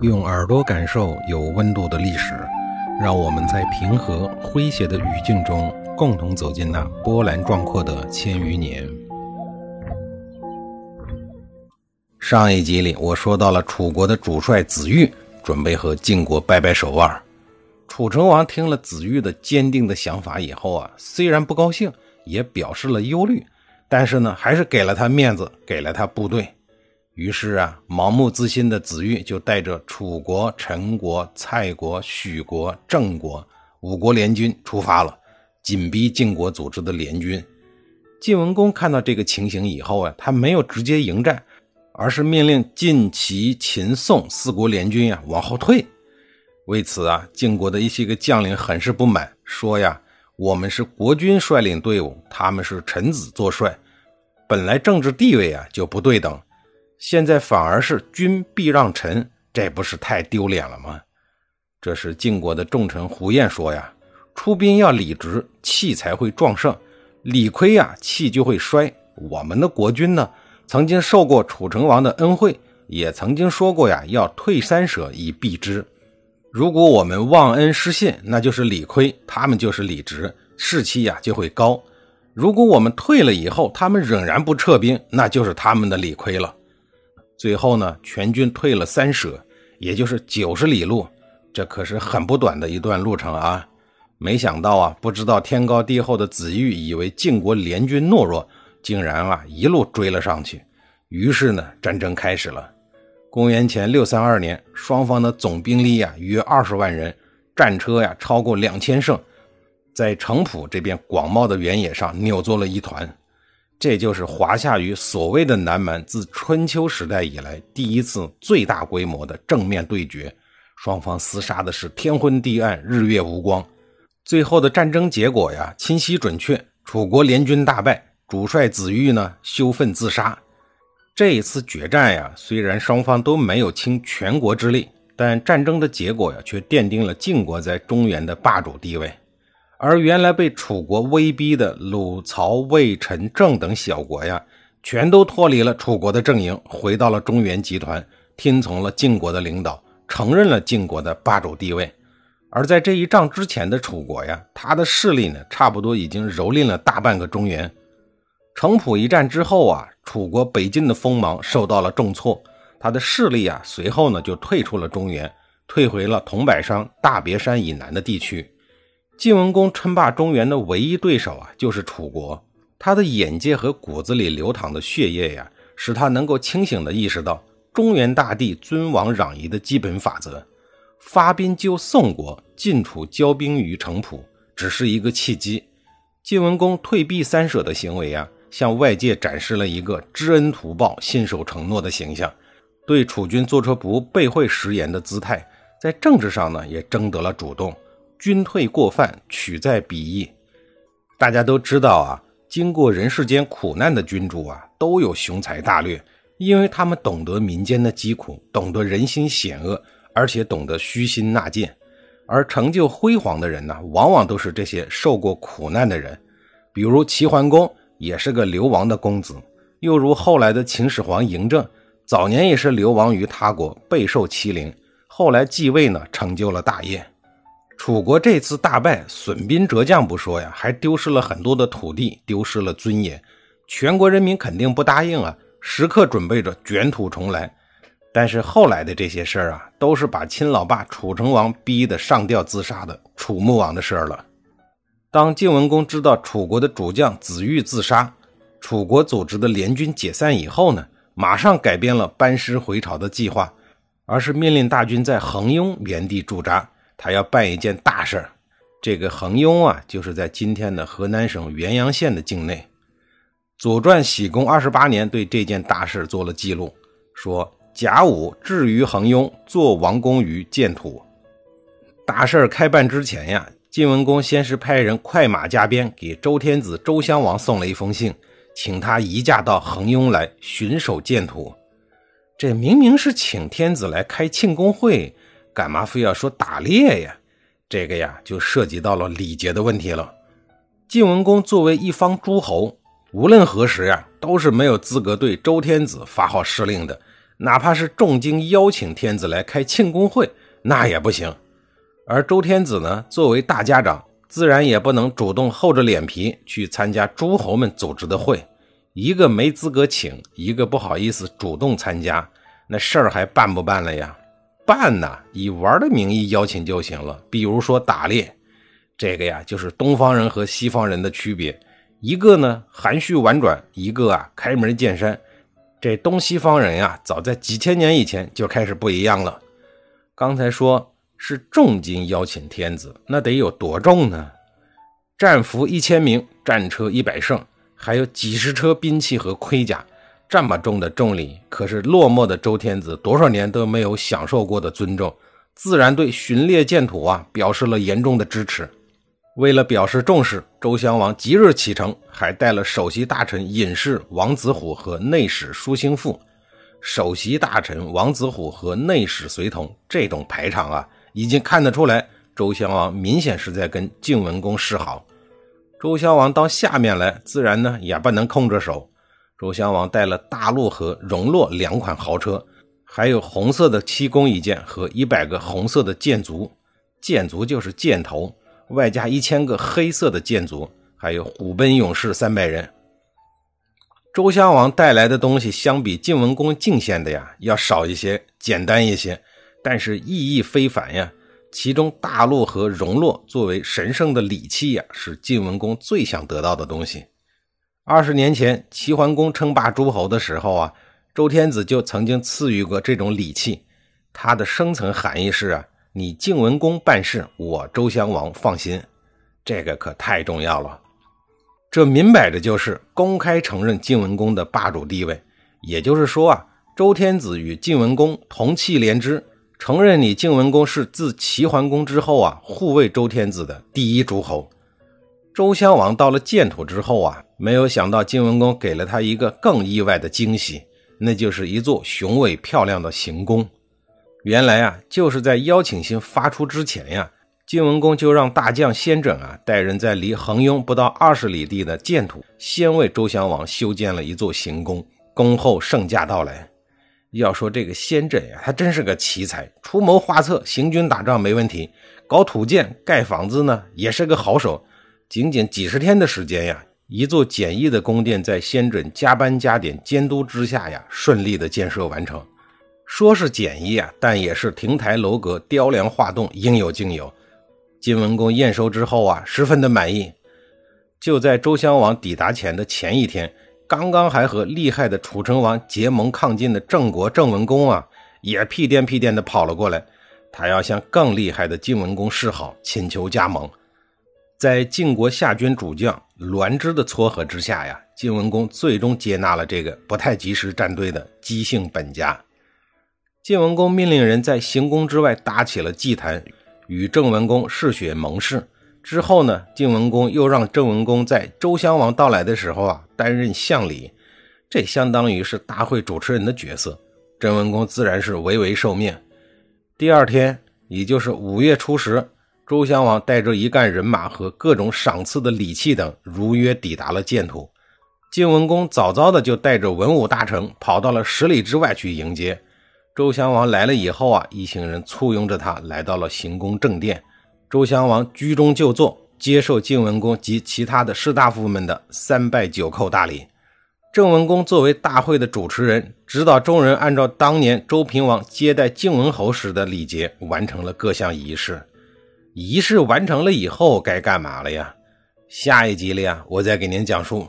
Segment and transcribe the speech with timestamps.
[0.00, 2.34] 用耳朵感受有温度的历史，
[3.00, 8.88] 让我们在平和诙谐的语境中，共同走进那波澜壮阔的千余年。
[12.18, 15.10] 上一集里，我说到了楚国的主帅子玉
[15.44, 17.22] 准备和晋国掰掰手腕。
[17.86, 21.90] 楚成王听了子玉的坚定的想法以后啊，虽然不高兴，
[22.24, 23.44] 也表示了忧虑，
[23.88, 26.52] 但是呢，还是给了他面子，给了他部队。
[27.14, 33.46] 于是啊，盲目自信的子玉就带着楚国、陈国、蔡国、许国、郑国
[33.80, 35.16] 五国联军出发了，
[35.62, 37.42] 紧逼晋国组织的联军。
[38.20, 41.40] 晋文公看到这个情形以后啊，他没有直接迎战，
[41.92, 45.86] 而是命令晋、齐、秦、宋四国联军呀往后退。
[46.66, 50.00] 为此啊，晋国的一些个将领很是不满，说呀
[50.34, 53.78] ：“我们是国君率领队伍，他们是臣子作帅，
[54.48, 56.36] 本来政治地位啊就不对等。”
[57.06, 60.98] 现在反而是君必让臣，这不是太丢脸了吗？
[61.78, 63.92] 这是晋国的重臣胡彦说呀
[64.34, 66.72] ：“出兵要理直，气才会壮盛；
[67.20, 68.90] 理亏呀，气就会衰。
[69.16, 70.30] 我们的国君呢，
[70.66, 75.84] 曾经受过楚成王的恩惠，也曾经说过呀，要退三舍以避之。
[76.50, 81.78] 如果我们忘恩失信，那就是理亏，他们就是理直，士气呀就会高。
[82.32, 86.54] 如果我们退了以后，他们仍然不撤兵，那就是他们的理亏了。”
[87.44, 89.38] 最后呢，全军退了三舍，
[89.78, 91.06] 也就是九十里路，
[91.52, 93.68] 这可是很不短的一段路程啊！
[94.16, 98.48] 没想到啊，不知道天高地厚的子玉以为晋国联军懦弱，
[98.82, 100.64] 竟然啊一路追了上去。
[101.10, 102.66] 于是呢，战争开始了。
[103.30, 107.14] 公元前六三二年，双方的总兵力呀约二十万人，
[107.54, 109.20] 战车呀超过两千乘，
[109.92, 113.06] 在城濮这边广袤的原野上扭作了一团。
[113.84, 120.34] 这就是华夏与所谓的南蛮自春秋时代以来第一次最大规模的正面对决，
[120.74, 123.62] 双方厮杀的是天昏地暗、日月无光。
[124.24, 130.34] 最后的战争结果呀，清晰准确，楚国联军大败，主帅子玉呢羞愤自杀。
[131.14, 139.12] 这一次决战呀，虽然双方都没有倾全国之力，但战争的结果呀，却奠定了晋国在中原的霸主地位。
[139.86, 144.42] 而原来被楚国威逼的鲁、曹、魏、陈、郑等小国呀，
[144.82, 148.02] 全都脱离了楚国的阵营，回到了中原集团，
[148.34, 149.78] 听从了晋国的领导，
[150.08, 151.92] 承认了晋国的霸主地位。
[152.48, 157.70] 而在这一仗之前的楚国呀，他的势力呢，差不多已经蹂躏了大半个中原。
[158.54, 162.42] 城濮一战之后啊，楚国北进的锋芒受到了重挫，
[162.80, 165.30] 他的势力啊，随后呢就退出了中原，
[165.68, 168.50] 退回了桐柏山、大别山以南的地区。
[169.16, 172.44] 晋文公称霸中原的唯一对手啊，就是楚国。
[172.78, 177.42] 他的眼界和骨子里流淌的血液呀，使他能够清醒地意识到
[177.72, 180.44] 中原大地尊王攘夷的基本法则。
[180.98, 184.20] 发兵救宋国，晋楚交兵于城濮，
[184.56, 185.62] 只是一个契机。
[186.22, 192.30] 晋文公退避三舍的行为啊，向外界展示了一个知恩图报、信守承诺的形象，
[192.86, 195.46] 对楚军做出不背会食言的姿态，
[195.80, 197.74] 在政治上呢，也争得了主动。
[198.24, 200.26] 军退过犯，取在彼意。
[201.18, 206.02] 大家都知道啊，经过人世间苦难的君主啊，都有雄才大略，
[206.38, 209.78] 因为他们懂得民间的疾苦，懂得人心险恶，
[210.14, 211.70] 而且懂得虚心纳谏。
[212.26, 216.18] 而成就辉煌的人呢，往往都是这些受过苦难的人。
[216.72, 219.34] 比如齐桓公也是个流亡的公子，
[219.80, 221.62] 又如后来的秦始皇嬴政，
[222.06, 224.74] 早年也是流亡于他国，备受欺凌，
[225.08, 227.04] 后来继位呢，成就了大业。
[227.76, 233.20] 楚国这次大败，损兵折将不说呀，还丢失了很多的土地，丢失了尊严。
[233.66, 237.52] 全国人民肯定不答应啊，时刻准备着卷土重来。
[238.12, 244.24] 但是后来的这些事儿啊，都是把亲老爸楚成王逼得上吊自杀的楚穆王的事儿了。
[245.10, 248.10] 当晋文公知道楚国的主将子玉自杀，
[248.60, 253.52] 楚国组织的联军解散以后呢，马上改变了班师回朝的计划，
[254.06, 256.68] 而是命令大军在横雍原地驻扎。
[257.04, 258.30] 他要办一件大事儿，
[258.80, 262.54] 这个恒雍啊，就是在今天的河南省原阳县的境内。
[263.58, 266.74] 《左传》喜公二十八年对这件大事做了记录，
[267.12, 271.02] 说甲午至于恒雍，做王公于建土。
[272.06, 278.14] 大事开办之前呀，晋文公先是派人快马加鞭给周天子周襄王送了一封信，
[278.56, 281.52] 请他移驾到恒雍来巡守建土。
[282.38, 285.14] 这明明是请天子来开庆功会。
[285.54, 287.16] 干嘛非要说打猎呀？
[287.68, 290.12] 这个呀，就涉及到了礼节的问题了。
[290.88, 292.76] 晋文公作为一方诸侯，
[293.12, 297.00] 无论何时呀，都是没有资格对周天子发号施令的，
[297.38, 300.30] 哪怕是重金邀请天子来开庆功会，
[300.62, 301.34] 那也不行。
[302.06, 308.44] 而周天子呢，作为大家长，自然也不能主动厚着脸皮去参加诸侯们组织的会。
[308.92, 312.28] 一个没资格请，一个不好意思主动参加，
[312.68, 314.16] 那事儿还办不办了呀？
[314.66, 317.22] 办呐，以玩的名义邀请就行了。
[317.28, 318.34] 比如说打猎，
[318.96, 321.58] 这个呀，就是东方人和西方人的区别。
[322.00, 325.18] 一个呢含蓄婉转，一个啊开门见山。
[325.80, 329.40] 这东西方人呀，早在几千年以前就开始不一样了。
[330.14, 334.30] 刚才说是重金邀请天子，那得有多重呢？
[335.18, 337.44] 战俘一千名，战车一百乘，
[337.74, 339.84] 还有几十车兵器和盔甲，
[340.28, 345.14] 这么重的重礼，可是落寞的周天子多少年都没有享受过的尊重，
[345.54, 348.68] 自然对巡猎建土啊表示了严重的支持。
[349.36, 356.20] 为了表示重视，周襄王即日启程，还带了首席大臣尹氏、王子虎和内史舒兴父。
[356.80, 362.06] 首席大臣王子虎和内史随同，这种排场啊，已经看得出来，
[362.36, 365.04] 周襄王明显是在跟晋文公示好。
[365.80, 368.88] 周襄王到下面来，自然呢也不能空着手。
[369.38, 372.44] 周襄王带了大陆和荣洛两款豪车，
[372.84, 376.50] 还有红色的七弓一箭和一百个红色的箭卒，
[377.00, 378.34] 箭卒就是箭头。
[378.68, 382.72] 外加一千个黑色的箭卒，还有虎贲勇士三百人。
[384.14, 389.20] 周襄王带来的东西，相比晋文公进献的呀，要少一些，简单一些，
[389.62, 391.12] 但是意义非凡呀。
[391.50, 397.04] 其中大鹿和荣洛作为神圣的礼器呀，是晋文公最想得到的东西。
[397.86, 400.72] 二十年前齐桓公称霸诸侯的时候啊，
[401.14, 403.60] 周天子就曾经赐予过这种礼器，
[404.10, 405.62] 它的深层含义是啊。
[405.92, 408.82] 你晋文公办事，我周襄王放心，
[409.44, 410.80] 这个可太重要了。
[411.70, 415.22] 这明摆着就是公开承认晋文公的霸主地位。
[415.60, 419.22] 也就是说啊，周天子与晋文公同气连枝，
[419.58, 424.48] 承认你晋文公是自齐桓公之后啊，护卫周天子的第一诸侯。
[425.34, 430.62] 周襄王到了建土之后啊，没有想到晋文公给了他一个更意外的惊喜，
[430.96, 433.44] 那就是一座雄伟漂亮的行宫。
[434.22, 437.10] 原来啊，就是在邀请信发出之前呀，
[437.48, 446.48] 晋文公就让大将先轸啊带人在离恒雍不到二十里地的建土，先为周襄王修建了一座行宫，恭候圣驾到来。
[447.10, 451.68] 要说这个先轸呀，他真是个奇才，出谋划策，行军打仗没问题，
[452.06, 454.64] 搞土建、盖房子呢也是个好手。
[455.08, 462.24] 仅仅几十天的时间呀，一座简易的宫殿在先轸加班加点监督之下呀，顺利的建设完成。
[462.86, 467.12] 说是简易啊，但也是亭台楼阁、雕梁画栋，应有尽有。
[467.80, 470.12] 晋文公验收之后啊，十分的满意。
[471.00, 473.32] 就在周襄王抵达前的前一天，
[473.68, 477.86] 刚刚还和厉害的楚成王结盟抗晋的郑国郑文公啊，
[478.22, 479.84] 也屁颠屁颠的跑了过来，
[480.32, 483.48] 他要向更厉害的晋文公示好，请求加盟。
[484.38, 492.20] 在晋国下军主将栾枝的撮合之下呀，晋文公最终接纳了这个不太及时站队的姬姓本家。
[493.22, 496.22] 晋文公命令人在行宫之外搭起了祭坛，
[496.66, 498.46] 与郑文公嗜血盟誓。
[498.82, 503.90] 之后呢，晋文公又让郑文公在周襄王到来的时候啊，担任相礼，
[504.50, 506.78] 这相当于是大会主持人的角色。
[507.18, 508.94] 郑文公自然是唯唯受命。
[509.78, 510.38] 第二天，
[510.68, 512.06] 也就是五月初十，
[512.46, 517.48] 周襄王带着一干人马和各种赏赐的礼器等，如约抵达了建土。
[518.12, 522.38] 晋文公早早的就带着文武大臣跑到了十里之外去迎接。
[522.94, 527.02] 周襄王来了以后啊，一行人簇拥着他来到了行宫正殿。
[527.48, 533.26] 周襄王居中就坐，接受晋文公及其他的士大夫们的三拜九叩大礼。
[533.92, 541.60] 郑文公作为大会的主持人，指导众人按照当年周平王接待晋文侯时的礼节，完成了各项仪式。
[542.34, 544.74] 仪式完成了以后，该干嘛了呀？
[545.28, 547.26] 下一集里呀，我再给您讲述。